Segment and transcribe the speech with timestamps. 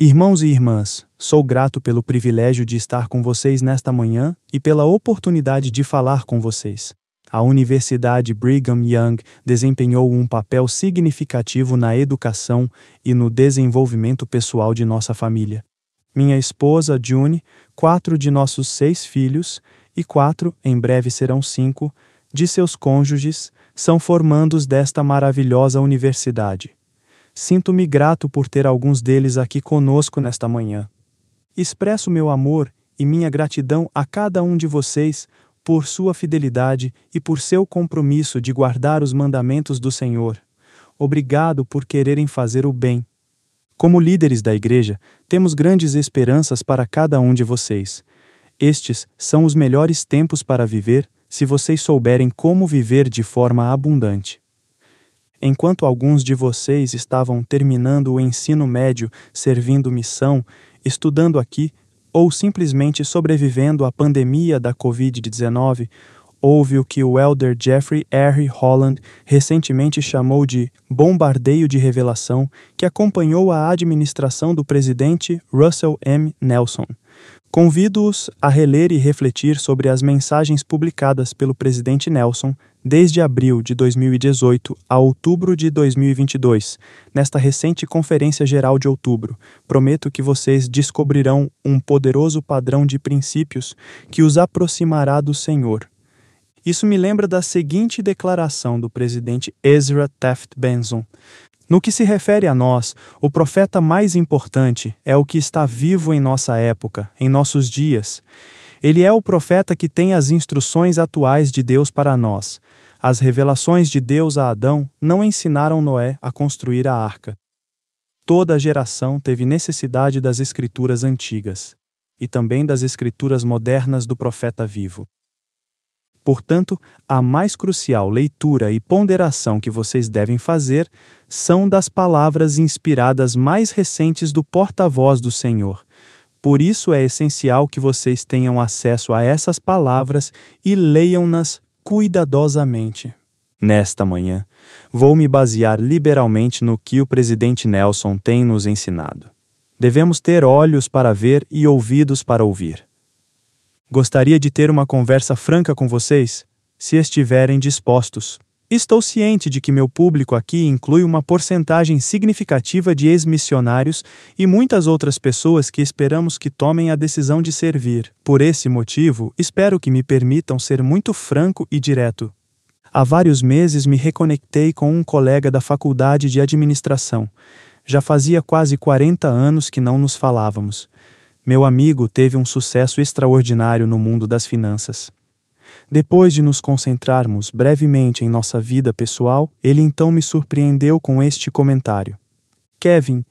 [0.01, 4.85] Irmãos e irmãs, sou grato pelo privilégio de estar com vocês nesta manhã e pela
[4.85, 6.93] oportunidade de falar com vocês.
[7.30, 12.69] A Universidade Brigham Young desempenhou um papel significativo na educação
[13.05, 15.65] e no desenvolvimento pessoal de nossa família.
[16.13, 17.45] Minha esposa, June,
[17.77, 19.63] quatro de nossos seis filhos
[19.97, 21.95] e quatro, em breve serão cinco,
[22.35, 26.75] de seus cônjuges são formandos desta maravilhosa universidade.
[27.35, 30.89] Sinto-me grato por ter alguns deles aqui conosco nesta manhã.
[31.55, 35.29] Expresso meu amor e minha gratidão a cada um de vocês
[35.63, 40.41] por sua fidelidade e por seu compromisso de guardar os mandamentos do Senhor.
[40.99, 43.04] Obrigado por quererem fazer o bem.
[43.77, 48.02] Como líderes da Igreja, temos grandes esperanças para cada um de vocês.
[48.59, 54.40] Estes são os melhores tempos para viver se vocês souberem como viver de forma abundante.
[55.42, 60.42] Enquanto alguns de vocês estavam terminando o ensino médio, servindo missão,
[60.82, 61.70] estudando aqui
[62.10, 65.91] ou simplesmente sobrevivendo à pandemia da Covid-19,
[66.41, 68.47] houve o que o elder Jeffrey R.
[68.47, 76.34] Holland recentemente chamou de bombardeio de revelação que acompanhou a administração do presidente Russell M.
[76.41, 76.87] Nelson.
[77.56, 82.54] Convido-os a reler e refletir sobre as mensagens publicadas pelo presidente Nelson
[82.84, 86.78] desde abril de 2018 a outubro de 2022,
[87.15, 89.38] nesta recente Conferência Geral de Outubro.
[89.66, 93.75] Prometo que vocês descobrirão um poderoso padrão de princípios
[94.10, 95.88] que os aproximará do Senhor.
[96.62, 101.06] Isso me lembra da seguinte declaração do presidente Ezra Taft Benson,
[101.69, 106.15] no que se refere a nós, o profeta mais importante é o que está vivo
[106.15, 108.22] em nossa época, em nossos dias.
[108.81, 112.60] Ele é o profeta que tem as instruções atuais de Deus para nós.
[113.03, 117.37] As revelações de Deus a Adão não ensinaram Noé a construir a arca.
[118.25, 121.76] Toda a geração teve necessidade das escrituras antigas
[122.19, 125.06] e também das escrituras modernas do profeta vivo.
[126.26, 126.76] Portanto,
[127.09, 130.91] a mais crucial leitura e ponderação que vocês devem fazer
[131.28, 135.87] são das palavras inspiradas mais recentes do porta-voz do Senhor.
[136.42, 140.32] Por isso é essencial que vocês tenham acesso a essas palavras
[140.64, 143.14] e leiam-nas cuidadosamente.
[143.62, 144.44] Nesta manhã,
[144.93, 149.31] vou me basear liberalmente no que o presidente Nelson tem nos ensinado.
[149.78, 152.84] Devemos ter olhos para ver e ouvidos para ouvir.
[153.88, 156.44] Gostaria de ter uma conversa franca com vocês,
[156.76, 158.36] se estiverem dispostos.
[158.69, 164.02] Estou ciente de que meu público aqui inclui uma porcentagem significativa de ex-missionários
[164.36, 168.12] e muitas outras pessoas que esperamos que tomem a decisão de servir.
[168.25, 172.34] Por esse motivo, espero que me permitam ser muito franco e direto.
[172.92, 177.30] Há vários meses me reconectei com um colega da faculdade de administração.
[177.84, 180.88] Já fazia quase 40 anos que não nos falávamos.
[181.46, 185.12] Meu amigo teve um sucesso extraordinário no mundo das finanças.
[185.88, 191.48] Depois de nos concentrarmos brevemente em nossa vida pessoal, ele então me surpreendeu com este
[191.48, 192.18] comentário:
[192.80, 193.24] Kevin,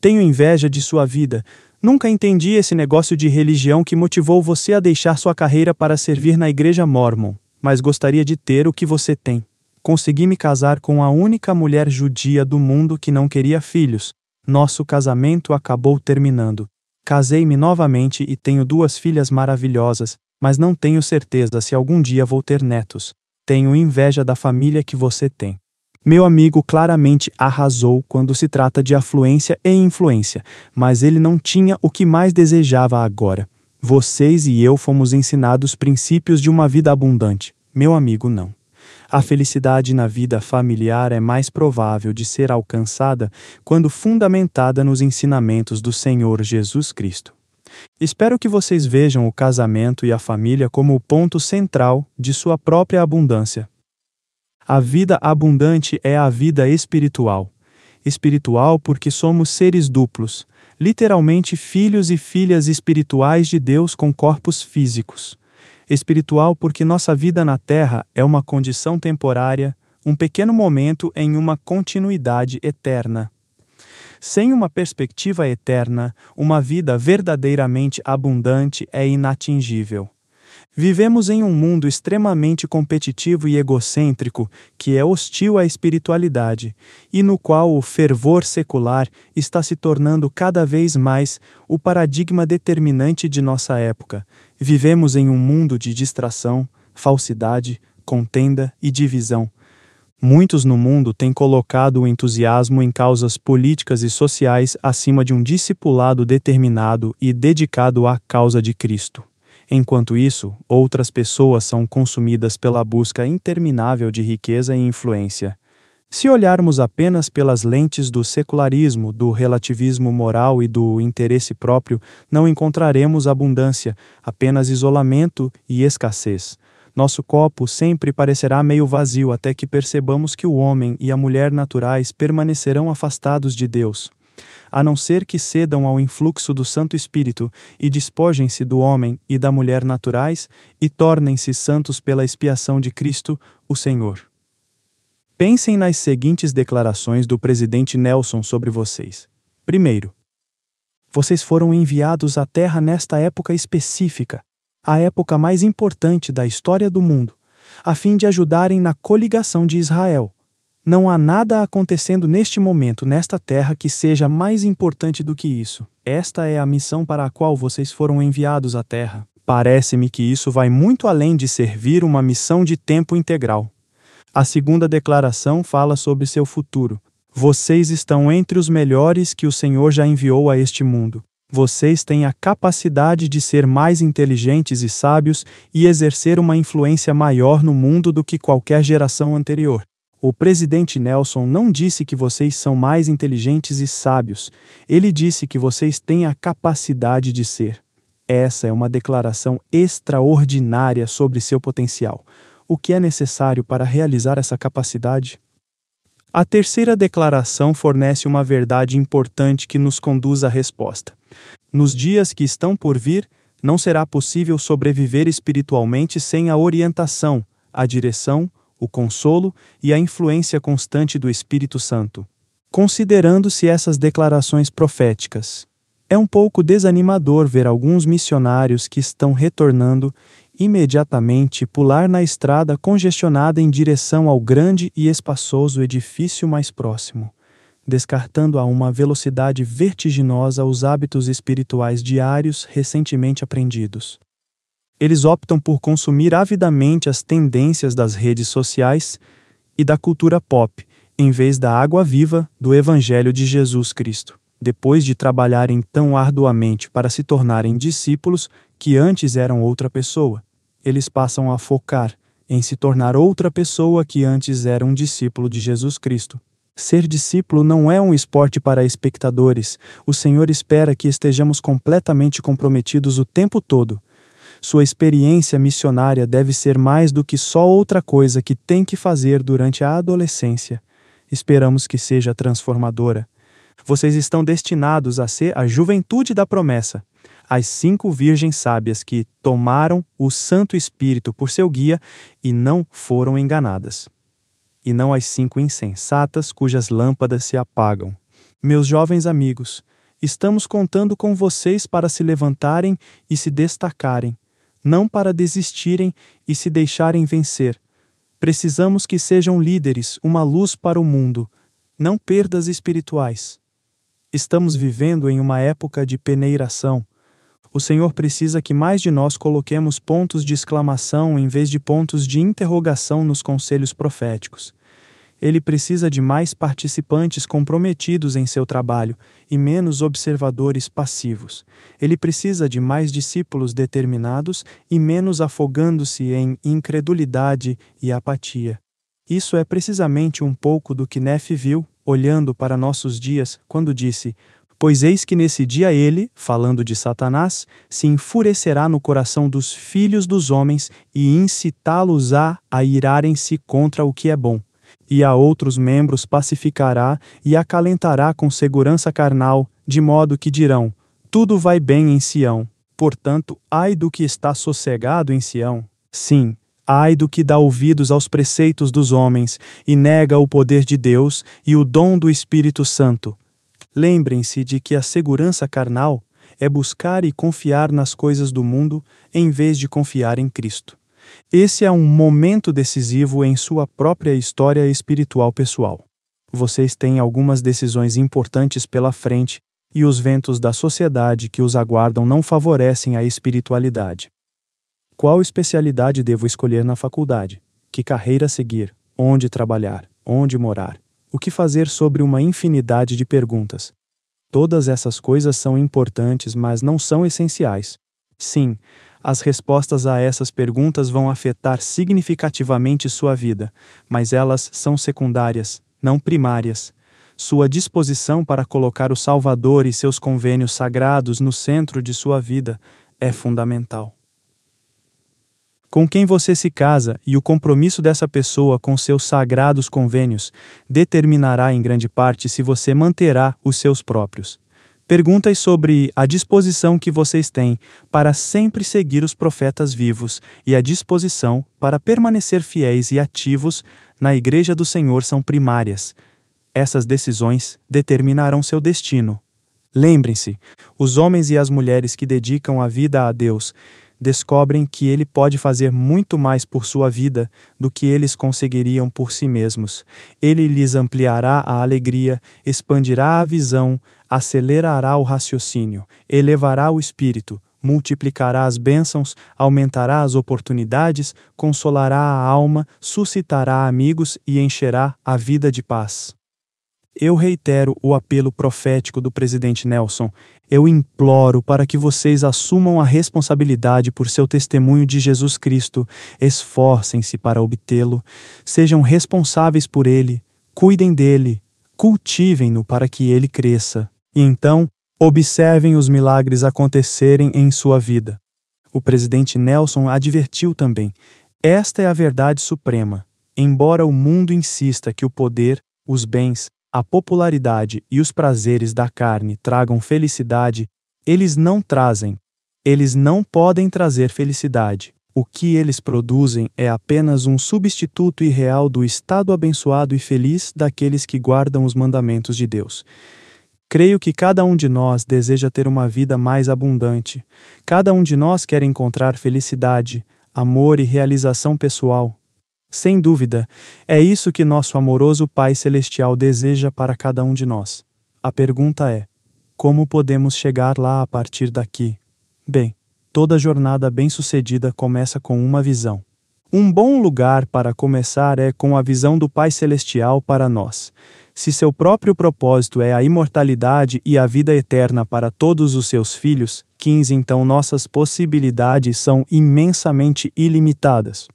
[0.00, 1.44] tenho inveja de sua vida.
[1.82, 6.38] Nunca entendi esse negócio de religião que motivou você a deixar sua carreira para servir
[6.38, 9.44] na igreja Mormon, mas gostaria de ter o que você tem.
[9.82, 14.14] Consegui me casar com a única mulher judia do mundo que não queria filhos.
[14.46, 16.66] Nosso casamento acabou terminando.
[17.08, 22.42] Casei-me novamente e tenho duas filhas maravilhosas, mas não tenho certeza se algum dia vou
[22.42, 23.14] ter netos.
[23.46, 25.56] Tenho inveja da família que você tem.
[26.04, 30.44] Meu amigo claramente arrasou quando se trata de afluência e influência,
[30.74, 33.48] mas ele não tinha o que mais desejava agora.
[33.80, 37.54] Vocês e eu fomos ensinados princípios de uma vida abundante.
[37.74, 38.57] Meu amigo, não.
[39.10, 43.32] A felicidade na vida familiar é mais provável de ser alcançada
[43.64, 47.32] quando fundamentada nos ensinamentos do Senhor Jesus Cristo.
[47.98, 52.58] Espero que vocês vejam o casamento e a família como o ponto central de sua
[52.58, 53.66] própria abundância.
[54.66, 57.50] A vida abundante é a vida espiritual.
[58.04, 60.46] Espiritual porque somos seres duplos,
[60.78, 65.38] literalmente filhos e filhas espirituais de Deus com corpos físicos
[65.88, 71.56] espiritual porque nossa vida na Terra é uma condição temporária, um pequeno momento em uma
[71.56, 73.30] continuidade eterna.
[74.20, 80.10] Sem uma perspectiva eterna, uma vida verdadeiramente abundante é inatingível.
[80.74, 86.74] Vivemos em um mundo extremamente competitivo e egocêntrico que é hostil à espiritualidade
[87.12, 93.28] e no qual o fervor secular está se tornando cada vez mais o paradigma determinante
[93.28, 94.24] de nossa época.
[94.60, 99.48] Vivemos em um mundo de distração, falsidade, contenda e divisão.
[100.20, 105.44] Muitos no mundo têm colocado o entusiasmo em causas políticas e sociais acima de um
[105.44, 109.22] discipulado determinado e dedicado à causa de Cristo.
[109.70, 115.56] Enquanto isso, outras pessoas são consumidas pela busca interminável de riqueza e influência.
[116.10, 122.00] Se olharmos apenas pelas lentes do secularismo, do relativismo moral e do interesse próprio,
[122.30, 126.56] não encontraremos abundância, apenas isolamento e escassez.
[126.96, 131.52] Nosso copo sempre parecerá meio vazio até que percebamos que o homem e a mulher
[131.52, 134.10] naturais permanecerão afastados de Deus
[134.70, 137.50] a não ser que cedam ao influxo do Santo Espírito
[137.80, 140.48] e despojem-se do homem e da mulher naturais
[140.80, 144.27] e tornem-se santos pela expiação de Cristo, o Senhor.
[145.38, 149.28] Pensem nas seguintes declarações do presidente Nelson sobre vocês.
[149.64, 150.12] Primeiro,
[151.10, 154.42] vocês foram enviados à Terra nesta época específica,
[154.84, 157.34] a época mais importante da história do mundo,
[157.84, 160.34] a fim de ajudarem na coligação de Israel
[160.88, 165.86] não há nada acontecendo neste momento nesta terra que seja mais importante do que isso.
[166.02, 169.28] Esta é a missão para a qual vocês foram enviados à terra.
[169.44, 173.70] Parece-me que isso vai muito além de servir uma missão de tempo integral.
[174.38, 177.02] A segunda declaração fala sobre seu futuro.
[177.34, 181.24] Vocês estão entre os melhores que o Senhor já enviou a este mundo.
[181.50, 185.44] Vocês têm a capacidade de ser mais inteligentes e sábios
[185.74, 189.82] e exercer uma influência maior no mundo do que qualquer geração anterior.
[190.22, 194.52] O presidente Nelson não disse que vocês são mais inteligentes e sábios,
[194.88, 197.82] ele disse que vocês têm a capacidade de ser.
[198.28, 202.24] Essa é uma declaração extraordinária sobre seu potencial.
[202.70, 205.40] O que é necessário para realizar essa capacidade?
[206.30, 211.14] A terceira declaração fornece uma verdade importante que nos conduz à resposta.
[211.72, 213.26] Nos dias que estão por vir,
[213.62, 217.42] não será possível sobreviver espiritualmente sem a orientação,
[217.72, 222.28] a direção, o consolo e a influência constante do Espírito Santo.
[222.70, 225.66] Considerando-se essas declarações proféticas,
[226.10, 230.14] é um pouco desanimador ver alguns missionários que estão retornando
[230.58, 237.30] imediatamente pular na estrada congestionada em direção ao grande e espaçoso edifício mais próximo,
[237.86, 244.18] descartando a uma velocidade vertiginosa os hábitos espirituais diários recentemente aprendidos
[245.00, 249.18] eles optam por consumir avidamente as tendências das redes sociais
[249.76, 250.84] e da cultura pop,
[251.16, 254.38] em vez da água viva do Evangelho de Jesus Cristo.
[254.60, 260.42] Depois de trabalharem tão arduamente para se tornarem discípulos que antes eram outra pessoa,
[260.88, 262.14] eles passam a focar
[262.48, 266.40] em se tornar outra pessoa que antes era um discípulo de Jesus Cristo.
[266.74, 269.78] Ser discípulo não é um esporte para espectadores.
[270.06, 274.00] O Senhor espera que estejamos completamente comprometidos o tempo todo
[274.60, 279.42] sua experiência missionária deve ser mais do que só outra coisa que tem que fazer
[279.42, 280.82] durante a adolescência.
[281.30, 283.28] Esperamos que seja transformadora.
[283.84, 287.02] Vocês estão destinados a ser a juventude da promessa,
[287.48, 292.00] as cinco virgens sábias que tomaram o Santo Espírito por seu guia
[292.42, 294.08] e não foram enganadas.
[294.84, 298.16] E não as cinco insensatas cujas lâmpadas se apagam.
[298.62, 299.82] Meus jovens amigos,
[300.20, 304.36] estamos contando com vocês para se levantarem e se destacarem
[304.82, 306.14] não para desistirem
[306.46, 307.80] e se deixarem vencer.
[308.40, 311.50] Precisamos que sejam líderes, uma luz para o mundo,
[311.98, 313.58] não perdas espirituais.
[314.32, 317.04] Estamos vivendo em uma época de peneiração.
[317.72, 322.26] O Senhor precisa que mais de nós coloquemos pontos de exclamação em vez de pontos
[322.26, 324.72] de interrogação nos conselhos proféticos.
[325.40, 329.16] Ele precisa de mais participantes comprometidos em seu trabalho
[329.48, 331.64] e menos observadores passivos.
[332.00, 338.80] Ele precisa de mais discípulos determinados e menos afogando-se em incredulidade e apatia.
[339.30, 344.34] Isso é precisamente um pouco do que Nefe viu, olhando para nossos dias, quando disse:
[344.78, 350.26] Pois eis que nesse dia ele, falando de Satanás, se enfurecerá no coração dos filhos
[350.26, 354.60] dos homens e incitá-los-á a irarem-se contra o que é bom
[355.10, 360.92] e a outros membros pacificará e acalentará com segurança carnal, de modo que dirão:
[361.30, 362.68] Tudo vai bem em Sião.
[362.96, 365.84] Portanto, ai do que está sossegado em Sião.
[366.10, 366.56] Sim,
[366.86, 371.44] ai do que dá ouvidos aos preceitos dos homens e nega o poder de Deus
[371.66, 373.36] e o dom do Espírito Santo.
[373.94, 376.22] Lembrem-se de que a segurança carnal
[376.58, 380.98] é buscar e confiar nas coisas do mundo em vez de confiar em Cristo.
[381.52, 386.04] Esse é um momento decisivo em sua própria história espiritual pessoal.
[386.50, 389.60] Vocês têm algumas decisões importantes pela frente
[389.94, 394.30] e os ventos da sociedade que os aguardam não favorecem a espiritualidade.
[395.16, 397.60] Qual especialidade devo escolher na faculdade?
[397.90, 398.94] Que carreira seguir?
[399.16, 400.08] Onde trabalhar?
[400.24, 401.00] Onde morar?
[401.30, 403.92] O que fazer sobre uma infinidade de perguntas?
[404.50, 407.98] Todas essas coisas são importantes, mas não são essenciais.
[408.38, 408.78] Sim,
[409.22, 413.70] as respostas a essas perguntas vão afetar significativamente sua vida,
[414.08, 416.94] mas elas são secundárias, não primárias.
[417.36, 422.80] Sua disposição para colocar o Salvador e seus convênios sagrados no centro de sua vida
[423.20, 424.17] é fundamental.
[425.90, 430.52] Com quem você se casa e o compromisso dessa pessoa com seus sagrados convênios
[430.88, 434.60] determinará em grande parte se você manterá os seus próprios.
[435.06, 437.78] Perguntas sobre a disposição que vocês têm
[438.10, 443.82] para sempre seguir os profetas vivos e a disposição para permanecer fiéis e ativos
[444.20, 446.14] na Igreja do Senhor são primárias.
[446.74, 449.40] Essas decisões determinarão seu destino.
[449.94, 450.58] Lembrem-se:
[450.98, 453.72] os homens e as mulheres que dedicam a vida a Deus
[454.20, 459.32] descobrem que ele pode fazer muito mais por sua vida do que eles conseguiriam por
[459.32, 460.04] si mesmos.
[460.40, 468.66] Ele lhes ampliará a alegria, expandirá a visão, acelerará o raciocínio, elevará o espírito, multiplicará
[468.66, 475.82] as bênçãos, aumentará as oportunidades, consolará a alma, suscitará amigos e encherá a vida de
[475.82, 476.37] paz.
[477.20, 480.30] Eu reitero o apelo profético do presidente Nelson.
[480.70, 486.06] Eu imploro para que vocês assumam a responsabilidade por seu testemunho de Jesus Cristo,
[486.40, 488.22] esforcem-se para obtê-lo,
[488.64, 490.40] sejam responsáveis por ele,
[490.72, 491.60] cuidem dele,
[491.96, 494.08] cultivem-no para que ele cresça.
[494.32, 494.86] E então,
[495.18, 498.38] observem os milagres acontecerem em sua vida.
[498.92, 501.12] O presidente Nelson advertiu também:
[501.60, 503.26] esta é a verdade suprema.
[503.56, 509.08] Embora o mundo insista que o poder, os bens, a popularidade e os prazeres da
[509.08, 510.88] carne tragam felicidade,
[511.26, 512.38] eles não trazem.
[512.84, 515.12] Eles não podem trazer felicidade.
[515.34, 521.26] O que eles produzem é apenas um substituto irreal do estado abençoado e feliz daqueles
[521.26, 523.04] que guardam os mandamentos de Deus.
[523.90, 527.44] Creio que cada um de nós deseja ter uma vida mais abundante.
[527.84, 532.37] Cada um de nós quer encontrar felicidade, amor e realização pessoal.
[532.90, 533.68] Sem dúvida,
[534.06, 538.02] é isso que nosso amoroso Pai Celestial deseja para cada um de nós.
[538.42, 539.26] A pergunta é:
[539.76, 542.16] como podemos chegar lá a partir daqui?
[542.66, 542.96] Bem,
[543.30, 546.22] toda jornada bem-sucedida começa com uma visão.
[546.72, 551.12] Um bom lugar para começar é com a visão do Pai Celestial para nós.
[551.54, 556.34] Se seu próprio propósito é a imortalidade e a vida eterna para todos os seus
[556.34, 561.48] filhos, 15 então nossas possibilidades são imensamente ilimitadas.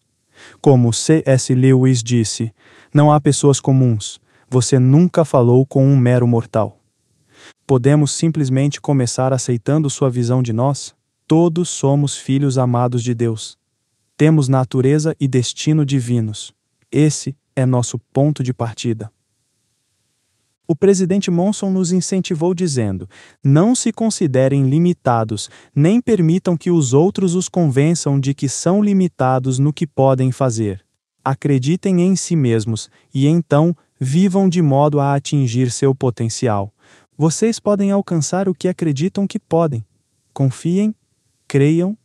[0.62, 1.54] Como C.S.
[1.54, 2.54] Lewis disse,
[2.94, 4.20] não há pessoas comuns.
[4.50, 6.80] Você nunca falou com um mero mortal.
[7.66, 10.94] Podemos simplesmente começar aceitando sua visão de nós?
[11.28, 13.58] Todos somos filhos amados de Deus.
[14.16, 16.54] Temos natureza e destino divinos.
[16.92, 19.12] Esse é nosso ponto de partida.
[20.66, 23.10] O presidente Monson nos incentivou dizendo:
[23.44, 29.60] não se considerem limitados, nem permitam que os outros os convençam de que são limitados
[29.60, 30.84] no que podem fazer.
[31.24, 36.74] Acreditem em si mesmos e então vivam de modo a atingir seu potencial.
[37.18, 39.86] Vocês podem alcançar o que acreditam que podem.
[40.34, 40.96] Confiem,
[41.48, 41.98] creiam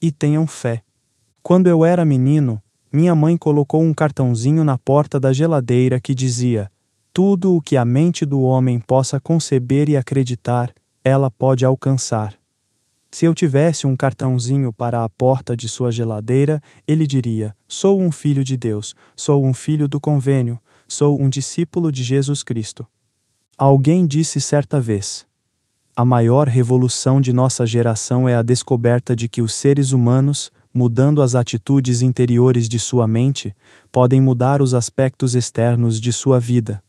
[0.00, 0.82] e tenham fé.
[1.42, 6.70] Quando eu era menino, minha mãe colocou um cartãozinho na porta da geladeira que dizia:
[7.12, 10.72] tudo o que a mente do homem possa conceber e acreditar,
[11.04, 12.34] ela pode alcançar.
[13.10, 18.10] Se eu tivesse um cartãozinho para a porta de sua geladeira, ele diria: Sou um
[18.10, 22.86] filho de Deus, sou um filho do convênio, sou um discípulo de Jesus Cristo.
[23.58, 25.26] Alguém disse certa vez:
[25.94, 31.20] A maior revolução de nossa geração é a descoberta de que os seres humanos, mudando
[31.20, 33.54] as atitudes interiores de sua mente,
[33.92, 36.82] podem mudar os aspectos externos de sua vida.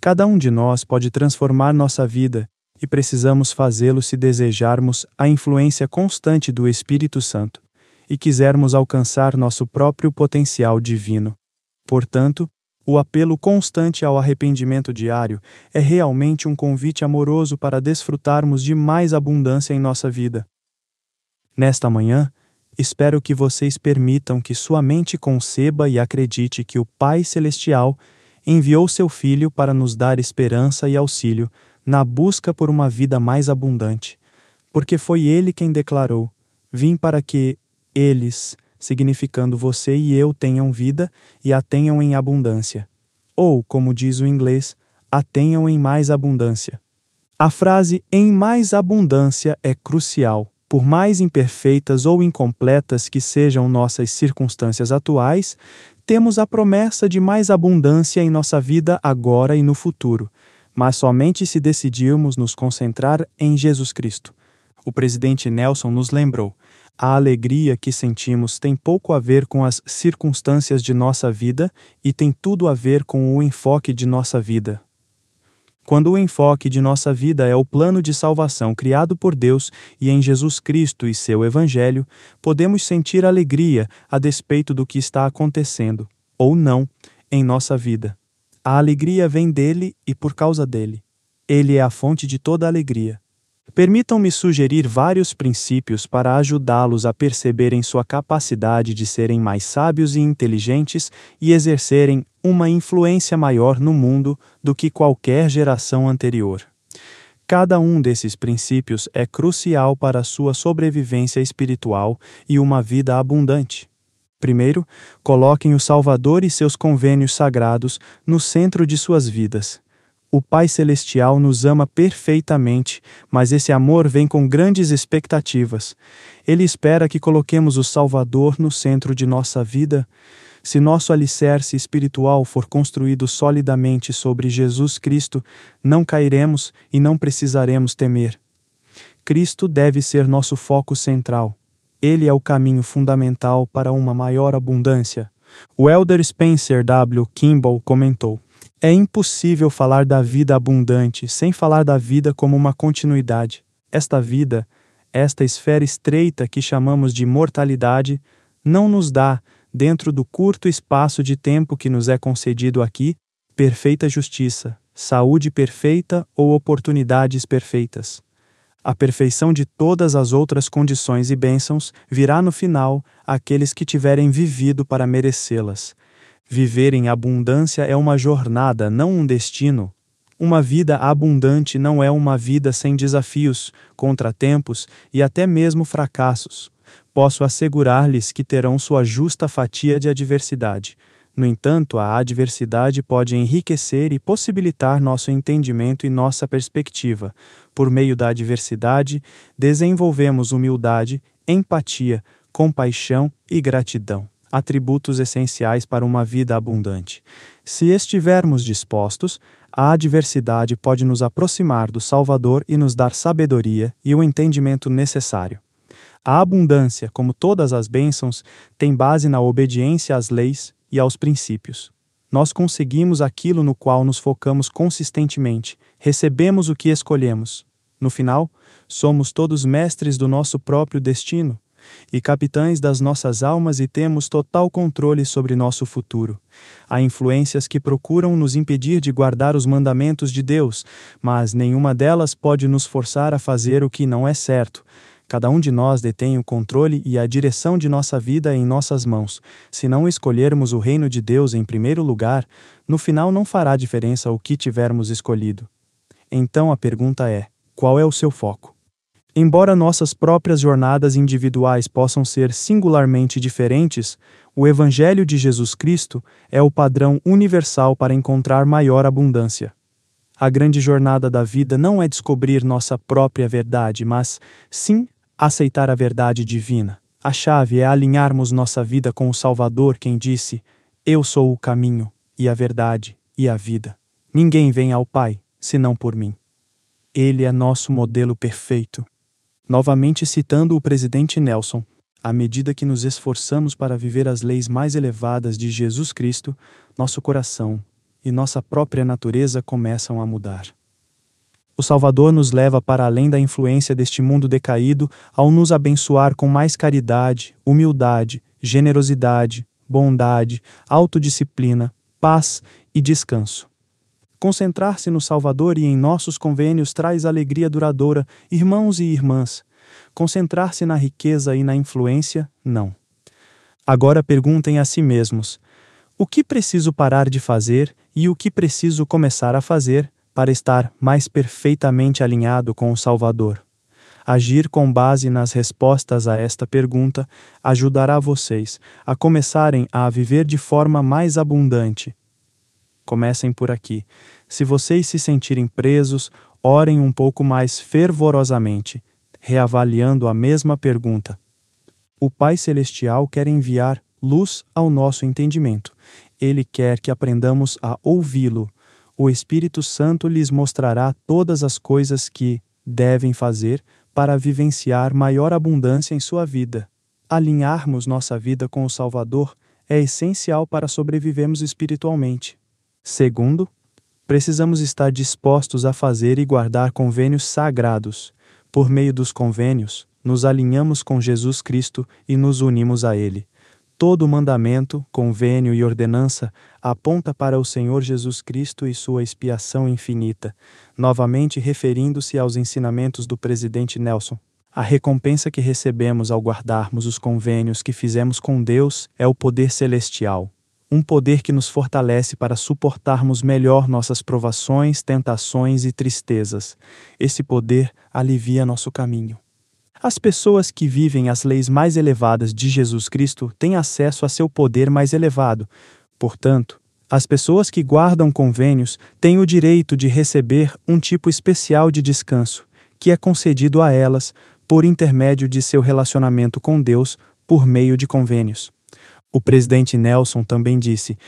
[0.00, 2.48] Cada um de nós pode transformar nossa vida
[2.80, 7.60] e precisamos fazê-lo se desejarmos a influência constante do Espírito Santo
[8.08, 11.34] e quisermos alcançar nosso próprio potencial divino.
[11.86, 12.48] Portanto,
[12.86, 15.40] o apelo constante ao arrependimento diário
[15.74, 20.46] é realmente um convite amoroso para desfrutarmos de mais abundância em nossa vida.
[21.56, 22.32] Nesta manhã,
[22.78, 27.98] espero que vocês permitam que sua mente conceba e acredite que o Pai Celestial
[28.50, 31.50] enviou seu Filho para nos dar esperança e auxílio
[31.84, 34.18] na busca por uma vida mais abundante,
[34.72, 36.30] porque foi ele quem declarou:
[36.72, 37.58] Vim para que
[37.94, 41.12] eles, significando você e eu, tenham vida
[41.44, 42.88] e a tenham em abundância.
[43.36, 44.74] Ou, como diz o inglês,
[45.12, 46.80] a tenham em mais abundância.
[47.38, 50.50] A frase em mais abundância é crucial.
[50.68, 55.56] Por mais imperfeitas ou incompletas que sejam nossas circunstâncias atuais,
[56.08, 60.32] temos a promessa de mais abundância em nossa vida agora e no futuro,
[60.74, 64.32] mas somente se decidirmos nos concentrar em Jesus Cristo.
[64.86, 66.56] O presidente Nelson nos lembrou:
[66.96, 71.70] a alegria que sentimos tem pouco a ver com as circunstâncias de nossa vida
[72.02, 74.80] e tem tudo a ver com o enfoque de nossa vida.
[75.88, 80.10] Quando o enfoque de nossa vida é o plano de salvação criado por Deus e
[80.10, 82.06] em Jesus Cristo e seu Evangelho,
[82.42, 86.86] podemos sentir alegria a despeito do que está acontecendo, ou não,
[87.32, 88.18] em nossa vida.
[88.62, 91.02] A alegria vem dele e por causa dele.
[91.48, 93.18] Ele é a fonte de toda alegria.
[93.74, 100.20] Permitam-me sugerir vários princípios para ajudá-los a perceberem sua capacidade de serem mais sábios e
[100.20, 106.62] inteligentes e exercerem uma influência maior no mundo do que qualquer geração anterior.
[107.46, 113.88] Cada um desses princípios é crucial para a sua sobrevivência espiritual e uma vida abundante.
[114.38, 114.86] Primeiro,
[115.22, 119.80] coloquem o Salvador e seus convênios sagrados no centro de suas vidas.
[120.30, 125.96] O Pai Celestial nos ama perfeitamente, mas esse amor vem com grandes expectativas.
[126.46, 130.06] Ele espera que coloquemos o Salvador no centro de nossa vida.
[130.62, 135.42] Se nosso alicerce espiritual for construído solidamente sobre Jesus Cristo,
[135.82, 138.38] não cairemos e não precisaremos temer.
[139.24, 141.54] Cristo deve ser nosso foco central.
[142.00, 145.30] Ele é o caminho fundamental para uma maior abundância.
[145.76, 147.26] O elder Spencer W.
[147.34, 148.40] Kimball comentou.
[148.80, 153.64] É impossível falar da vida abundante sem falar da vida como uma continuidade.
[153.90, 154.66] Esta vida,
[155.12, 158.20] esta esfera estreita que chamamos de mortalidade,
[158.64, 159.42] não nos dá,
[159.78, 163.14] dentro do curto espaço de tempo que nos é concedido aqui,
[163.54, 168.20] perfeita justiça, saúde perfeita ou oportunidades perfeitas.
[168.82, 174.30] A perfeição de todas as outras condições e bênçãos virá no final àqueles que tiverem
[174.30, 175.94] vivido para merecê-las
[176.50, 179.92] Viver em abundância é uma jornada, não um destino.
[180.40, 186.70] Uma vida abundante não é uma vida sem desafios, contratempos e até mesmo fracassos.
[187.12, 190.96] Posso assegurar-lhes que terão sua justa fatia de adversidade.
[191.36, 197.34] No entanto, a adversidade pode enriquecer e possibilitar nosso entendimento e nossa perspectiva.
[197.74, 199.22] Por meio da adversidade,
[199.56, 207.22] desenvolvemos humildade, empatia, compaixão e gratidão atributos essenciais para uma vida abundante.
[207.64, 209.38] Se estivermos dispostos,
[209.70, 215.60] a adversidade pode nos aproximar do Salvador e nos dar sabedoria e o entendimento necessário.
[216.24, 218.44] A abundância, como todas as bênçãos,
[218.76, 221.90] tem base na obediência às leis e aos princípios.
[222.30, 227.64] Nós conseguimos aquilo no qual nos focamos consistentemente, recebemos o que escolhemos.
[228.00, 228.50] No final,
[228.86, 231.58] somos todos mestres do nosso próprio destino
[232.12, 236.38] e capitães das nossas almas e temos total controle sobre nosso futuro.
[236.88, 240.84] Há influências que procuram nos impedir de guardar os mandamentos de Deus,
[241.20, 244.84] mas nenhuma delas pode nos forçar a fazer o que não é certo.
[245.28, 249.04] Cada um de nós detém o controle e a direção de nossa vida em nossas
[249.04, 249.42] mãos.
[249.70, 252.46] Se não escolhermos o reino de Deus em primeiro lugar,
[252.88, 255.68] no final não fará diferença o que tivermos escolhido.
[256.32, 258.74] Então a pergunta é: qual é o seu foco?
[259.36, 264.16] Embora nossas próprias jornadas individuais possam ser singularmente diferentes,
[264.56, 269.74] o Evangelho de Jesus Cristo é o padrão universal para encontrar maior abundância.
[270.40, 275.06] A grande jornada da vida não é descobrir nossa própria verdade, mas, sim,
[275.38, 277.00] aceitar a verdade divina.
[277.22, 280.62] A chave é alinharmos nossa vida com o Salvador, quem disse:
[281.06, 283.96] Eu sou o caminho, e a verdade, e a vida.
[284.34, 286.34] Ninguém vem ao Pai senão por mim.
[287.14, 289.04] Ele é nosso modelo perfeito.
[289.68, 291.84] Novamente citando o presidente Nelson,
[292.22, 296.56] à medida que nos esforçamos para viver as leis mais elevadas de Jesus Cristo,
[296.96, 297.82] nosso coração
[298.24, 300.77] e nossa própria natureza começam a mudar.
[301.78, 306.48] O Salvador nos leva para além da influência deste mundo decaído ao nos abençoar com
[306.48, 313.70] mais caridade, humildade, generosidade, bondade, autodisciplina, paz e descanso.
[314.40, 319.62] Concentrar-se no Salvador e em nossos convênios traz alegria duradoura, irmãos e irmãs.
[320.12, 322.92] Concentrar-se na riqueza e na influência, não.
[323.86, 325.60] Agora perguntem a si mesmos:
[326.18, 330.92] o que preciso parar de fazer e o que preciso começar a fazer para estar
[331.00, 333.62] mais perfeitamente alinhado com o Salvador.
[334.26, 337.26] Agir com base nas respostas a esta pergunta
[337.64, 342.14] ajudará vocês a começarem a viver de forma mais abundante.
[343.06, 344.04] Comecem por aqui.
[344.46, 346.30] Se vocês se sentirem presos,
[346.62, 349.02] orem um pouco mais fervorosamente,
[349.40, 351.38] reavaliando a mesma pergunta.
[352.20, 355.94] O Pai Celestial quer enviar luz ao nosso entendimento.
[356.40, 358.68] Ele quer que aprendamos a ouvi-lo.
[359.20, 363.82] O Espírito Santo lhes mostrará todas as coisas que devem fazer
[364.14, 366.88] para vivenciar maior abundância em sua vida.
[367.28, 369.56] Alinharmos nossa vida com o Salvador
[369.88, 372.56] é essencial para sobrevivermos espiritualmente.
[373.02, 373.68] Segundo,
[374.24, 378.32] precisamos estar dispostos a fazer e guardar convênios sagrados.
[378.70, 383.48] Por meio dos convênios, nos alinhamos com Jesus Cristo e nos unimos a Ele.
[383.98, 390.54] Todo mandamento, convênio e ordenança aponta para o Senhor Jesus Cristo e sua expiação infinita,
[390.96, 394.38] novamente referindo-se aos ensinamentos do presidente Nelson.
[394.72, 399.72] A recompensa que recebemos ao guardarmos os convênios que fizemos com Deus é o poder
[399.72, 400.48] celestial,
[400.88, 406.76] um poder que nos fortalece para suportarmos melhor nossas provações, tentações e tristezas.
[407.18, 409.36] Esse poder alivia nosso caminho.
[410.00, 414.48] As pessoas que vivem as leis mais elevadas de Jesus Cristo têm acesso a seu
[414.48, 415.68] poder mais elevado.
[416.18, 416.80] Portanto,
[417.10, 422.66] as pessoas que guardam convênios têm o direito de receber um tipo especial de descanso,
[423.00, 424.32] que é concedido a elas
[424.68, 428.70] por intermédio de seu relacionamento com Deus por meio de convênios.
[429.32, 431.18] O presidente Nelson também disse: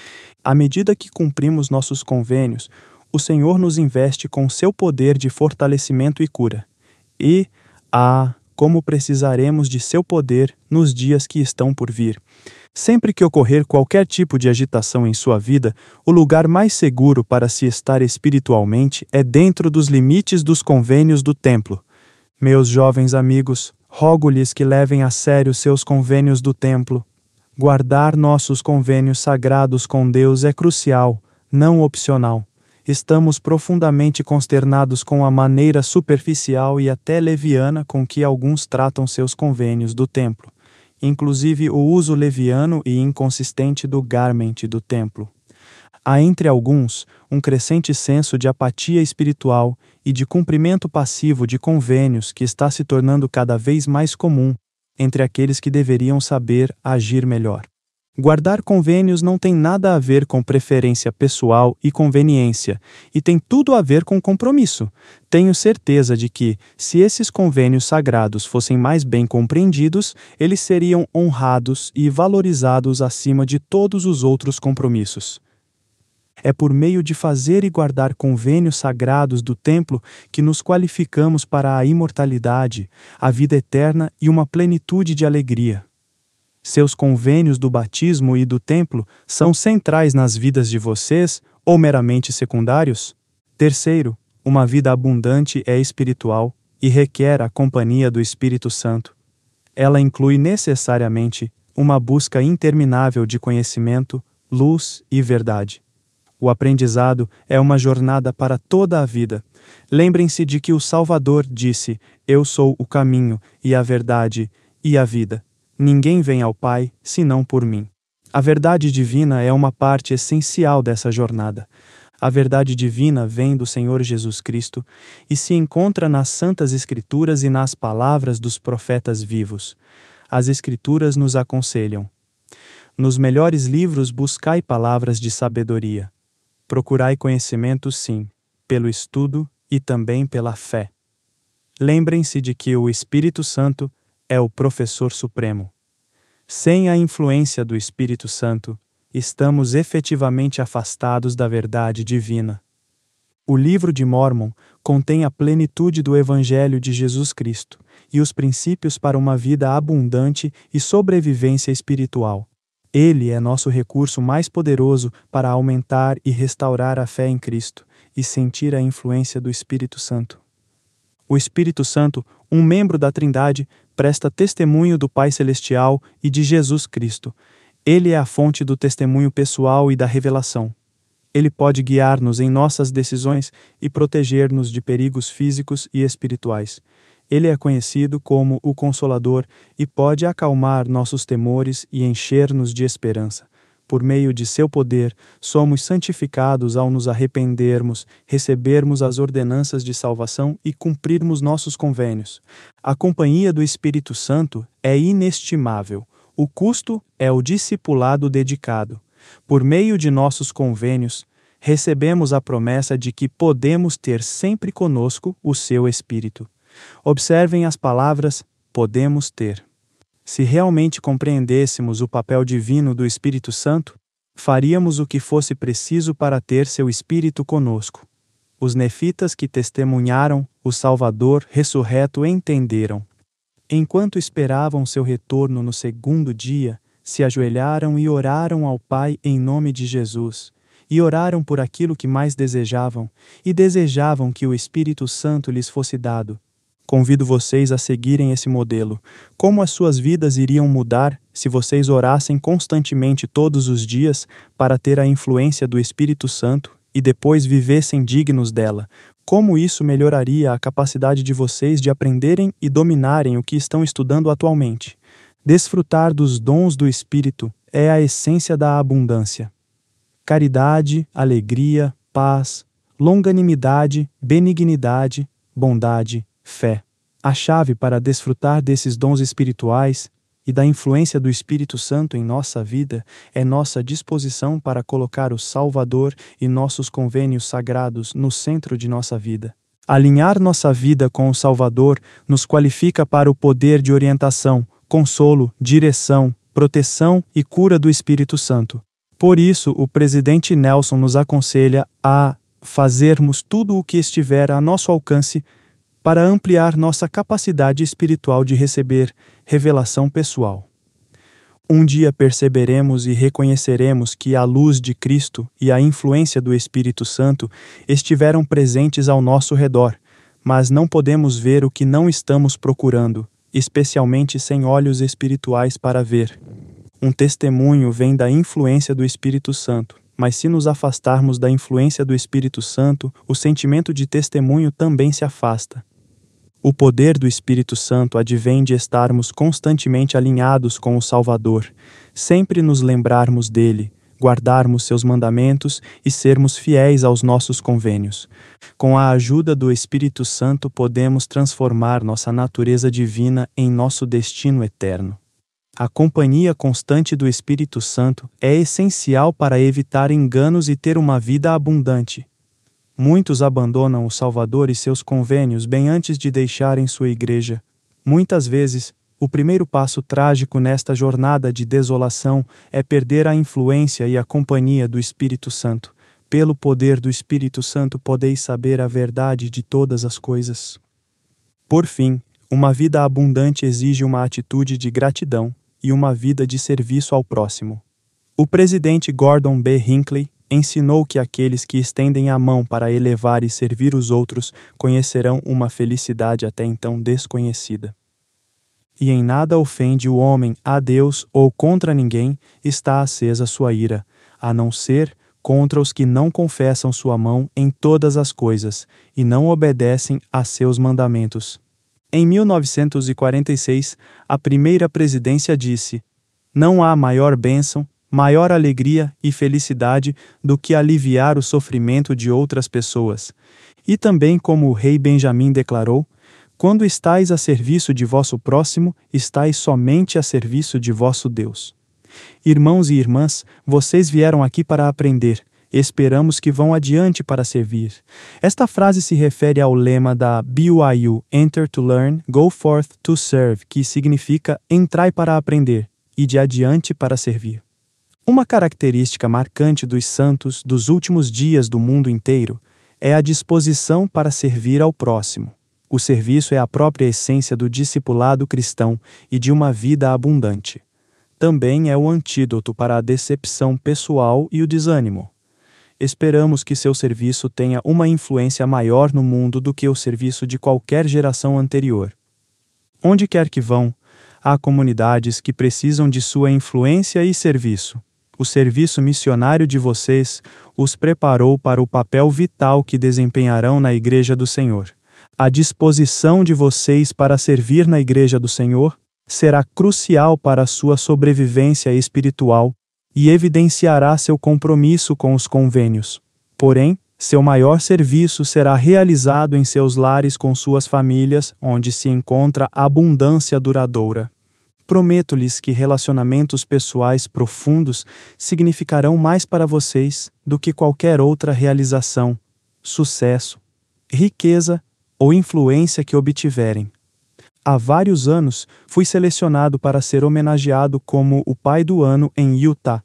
[0.44, 2.68] à medida que cumprimos nossos convênios,
[3.12, 6.64] o Senhor nos investe com seu poder de fortalecimento e cura.
[7.18, 7.46] E,
[7.90, 12.20] ah, como precisaremos de seu poder nos dias que estão por vir.
[12.74, 17.48] Sempre que ocorrer qualquer tipo de agitação em sua vida, o lugar mais seguro para
[17.48, 21.82] se estar espiritualmente é dentro dos limites dos convênios do templo.
[22.38, 27.02] Meus jovens amigos, rogo-lhes que levem a sério seus convênios do templo.
[27.58, 31.18] Guardar nossos convênios sagrados com Deus é crucial,
[31.50, 32.46] não opcional
[32.86, 39.34] estamos profundamente consternados com a maneira superficial e até leviana com que alguns tratam seus
[39.34, 40.50] convênios do templo,
[41.00, 45.28] inclusive o uso leviano e inconsistente do garment do templo.
[46.04, 52.32] Há entre alguns um crescente senso de apatia espiritual e de cumprimento passivo de convênios
[52.32, 54.54] que está se tornando cada vez mais comum
[54.98, 57.69] entre aqueles que deveriam saber agir melhor.
[58.20, 62.78] Guardar convênios não tem nada a ver com preferência pessoal e conveniência,
[63.14, 64.92] e tem tudo a ver com compromisso.
[65.30, 71.90] Tenho certeza de que, se esses convênios sagrados fossem mais bem compreendidos, eles seriam honrados
[71.94, 75.40] e valorizados acima de todos os outros compromissos.
[76.42, 81.74] É por meio de fazer e guardar convênios sagrados do templo que nos qualificamos para
[81.74, 82.86] a imortalidade,
[83.18, 85.89] a vida eterna e uma plenitude de alegria.
[86.62, 92.32] Seus convênios do batismo e do templo são centrais nas vidas de vocês ou meramente
[92.32, 93.16] secundários?
[93.56, 99.16] Terceiro, uma vida abundante é espiritual e requer a companhia do Espírito Santo.
[99.74, 105.82] Ela inclui necessariamente uma busca interminável de conhecimento, luz e verdade.
[106.38, 109.44] O aprendizado é uma jornada para toda a vida.
[109.90, 114.50] Lembrem-se de que o Salvador disse: Eu sou o caminho e a verdade
[114.82, 115.44] e a vida.
[115.82, 117.88] Ninguém vem ao Pai senão por mim.
[118.30, 121.66] A verdade divina é uma parte essencial dessa jornada.
[122.20, 124.84] A verdade divina vem do Senhor Jesus Cristo
[125.30, 129.74] e se encontra nas Santas Escrituras e nas palavras dos profetas vivos.
[130.30, 132.10] As Escrituras nos aconselham.
[132.94, 136.12] Nos melhores livros buscai palavras de sabedoria.
[136.68, 138.28] Procurai conhecimento, sim,
[138.68, 140.90] pelo estudo e também pela fé.
[141.80, 143.90] Lembrem-se de que o Espírito Santo
[144.30, 145.72] é o professor supremo.
[146.46, 148.78] Sem a influência do Espírito Santo,
[149.12, 152.62] estamos efetivamente afastados da verdade divina.
[153.44, 154.52] O livro de Mormon
[154.84, 157.80] contém a plenitude do Evangelho de Jesus Cristo
[158.12, 162.48] e os princípios para uma vida abundante e sobrevivência espiritual.
[162.92, 167.84] Ele é nosso recurso mais poderoso para aumentar e restaurar a fé em Cristo
[168.16, 170.40] e sentir a influência do Espírito Santo.
[171.28, 173.68] O Espírito Santo, um membro da Trindade,
[174.00, 177.34] presta testemunho do Pai Celestial e de Jesus Cristo.
[177.84, 180.74] Ele é a fonte do testemunho pessoal e da revelação.
[181.34, 186.80] Ele pode guiar-nos em nossas decisões e proteger-nos de perigos físicos e espirituais.
[187.30, 189.44] Ele é conhecido como o Consolador
[189.78, 193.49] e pode acalmar nossos temores e encher-nos de esperança.
[193.90, 200.56] Por meio de seu poder, somos santificados ao nos arrependermos, recebermos as ordenanças de salvação
[200.64, 202.40] e cumprirmos nossos convênios.
[202.80, 206.06] A companhia do Espírito Santo é inestimável.
[206.36, 209.00] O custo é o discipulado dedicado.
[209.44, 211.26] Por meio de nossos convênios,
[211.58, 216.48] recebemos a promessa de que podemos ter sempre conosco o seu Espírito.
[217.02, 219.68] Observem as palavras podemos ter.
[220.32, 223.98] Se realmente compreendêssemos o papel divino do Espírito Santo,
[224.36, 228.06] faríamos o que fosse preciso para ter seu Espírito conosco.
[228.60, 233.04] Os nefitas que testemunharam o Salvador ressurreto entenderam.
[233.68, 239.72] Enquanto esperavam seu retorno no segundo dia, se ajoelharam e oraram ao Pai em nome
[239.72, 240.52] de Jesus,
[240.88, 243.10] e oraram por aquilo que mais desejavam,
[243.44, 246.38] e desejavam que o Espírito Santo lhes fosse dado
[246.90, 249.00] Convido vocês a seguirem esse modelo.
[249.36, 254.26] Como as suas vidas iriam mudar se vocês orassem constantemente todos os dias
[254.58, 258.88] para ter a influência do Espírito Santo e depois vivessem dignos dela?
[259.24, 264.28] Como isso melhoraria a capacidade de vocês de aprenderem e dominarem o que estão estudando
[264.28, 264.98] atualmente?
[265.46, 269.52] Desfrutar dos dons do Espírito é a essência da abundância.
[270.26, 272.64] Caridade, alegria, paz,
[272.98, 276.82] longanimidade, benignidade, bondade, fé.
[277.22, 280.10] A chave para desfrutar desses dons espirituais
[280.46, 285.38] e da influência do Espírito Santo em nossa vida é nossa disposição para colocar o
[285.38, 289.54] Salvador e nossos convênios sagrados no centro de nossa vida.
[289.86, 296.34] Alinhar nossa vida com o Salvador nos qualifica para o poder de orientação, consolo, direção,
[296.54, 298.80] proteção e cura do Espírito Santo.
[299.18, 304.90] Por isso, o presidente Nelson nos aconselha a fazermos tudo o que estiver a nosso
[304.90, 305.44] alcance
[306.02, 310.66] para ampliar nossa capacidade espiritual de receber revelação pessoal.
[311.72, 317.04] Um dia perceberemos e reconheceremos que a luz de Cristo e a influência do Espírito
[317.04, 317.48] Santo
[317.86, 319.94] estiveram presentes ao nosso redor,
[320.42, 326.40] mas não podemos ver o que não estamos procurando, especialmente sem olhos espirituais para ver.
[327.00, 332.14] Um testemunho vem da influência do Espírito Santo, mas se nos afastarmos da influência do
[332.14, 335.84] Espírito Santo, o sentimento de testemunho também se afasta.
[336.62, 341.66] O poder do Espírito Santo advém de estarmos constantemente alinhados com o Salvador,
[342.12, 348.28] sempre nos lembrarmos dele, guardarmos seus mandamentos e sermos fiéis aos nossos convênios.
[348.76, 355.18] Com a ajuda do Espírito Santo, podemos transformar nossa natureza divina em nosso destino eterno.
[355.74, 361.54] A companhia constante do Espírito Santo é essencial para evitar enganos e ter uma vida
[361.54, 362.26] abundante.
[363.02, 367.62] Muitos abandonam o Salvador e seus convênios bem antes de deixarem sua igreja.
[368.04, 374.18] Muitas vezes, o primeiro passo trágico nesta jornada de desolação é perder a influência e
[374.18, 375.94] a companhia do Espírito Santo.
[376.28, 380.78] Pelo poder do Espírito Santo podeis saber a verdade de todas as coisas.
[381.66, 387.14] Por fim, uma vida abundante exige uma atitude de gratidão e uma vida de serviço
[387.14, 387.80] ao próximo.
[388.36, 389.78] O presidente Gordon B.
[389.78, 395.40] Hinckley ensinou que aqueles que estendem a mão para elevar e servir os outros conhecerão
[395.46, 397.94] uma felicidade até então desconhecida.
[399.00, 404.04] E em nada ofende o homem a Deus ou contra ninguém está acesa sua ira,
[404.38, 408.86] a não ser contra os que não confessam sua mão em todas as coisas
[409.16, 411.58] e não obedecem a seus mandamentos.
[412.12, 413.96] Em 1946,
[414.28, 416.02] a primeira presidência disse:
[416.54, 422.66] Não há maior bênção maior alegria e felicidade do que aliviar o sofrimento de outras
[422.66, 423.32] pessoas.
[423.86, 426.06] E também, como o rei Benjamim declarou,
[426.58, 431.74] quando estais a serviço de vosso próximo, estais somente a serviço de vosso Deus.
[432.44, 435.42] Irmãos e irmãs, vocês vieram aqui para aprender.
[435.72, 437.94] Esperamos que vão adiante para servir.
[438.42, 443.62] Esta frase se refere ao lema da BYU Enter to Learn, Go Forth to Serve,
[443.68, 447.62] que significa entrai para aprender e de adiante para servir.
[448.30, 452.62] Uma característica marcante dos santos dos últimos dias do mundo inteiro
[453.00, 455.52] é a disposição para servir ao próximo.
[455.88, 459.00] O serviço é a própria essência do discipulado cristão
[459.32, 460.80] e de uma vida abundante.
[461.40, 465.28] Também é o antídoto para a decepção pessoal e o desânimo.
[465.98, 470.56] Esperamos que seu serviço tenha uma influência maior no mundo do que o serviço de
[470.56, 472.12] qualquer geração anterior.
[473.02, 473.92] Onde quer que vão,
[474.40, 478.00] há comunidades que precisam de sua influência e serviço
[478.40, 480.42] o serviço missionário de vocês
[480.74, 484.88] os preparou para o papel vital que desempenharão na Igreja do Senhor.
[485.36, 490.96] A disposição de vocês para servir na Igreja do Senhor será crucial para a sua
[490.96, 492.72] sobrevivência espiritual
[493.14, 496.18] e evidenciará seu compromisso com os convênios.
[496.56, 502.70] Porém, seu maior serviço será realizado em seus lares com suas famílias, onde se encontra
[502.72, 504.30] abundância duradoura.
[504.90, 508.04] Prometo-lhes que relacionamentos pessoais profundos
[508.36, 512.36] significarão mais para vocês do que qualquer outra realização,
[512.82, 513.60] sucesso,
[514.12, 514.82] riqueza
[515.16, 516.90] ou influência que obtiverem.
[517.64, 523.00] Há vários anos, fui selecionado para ser homenageado como o Pai do Ano em Utah.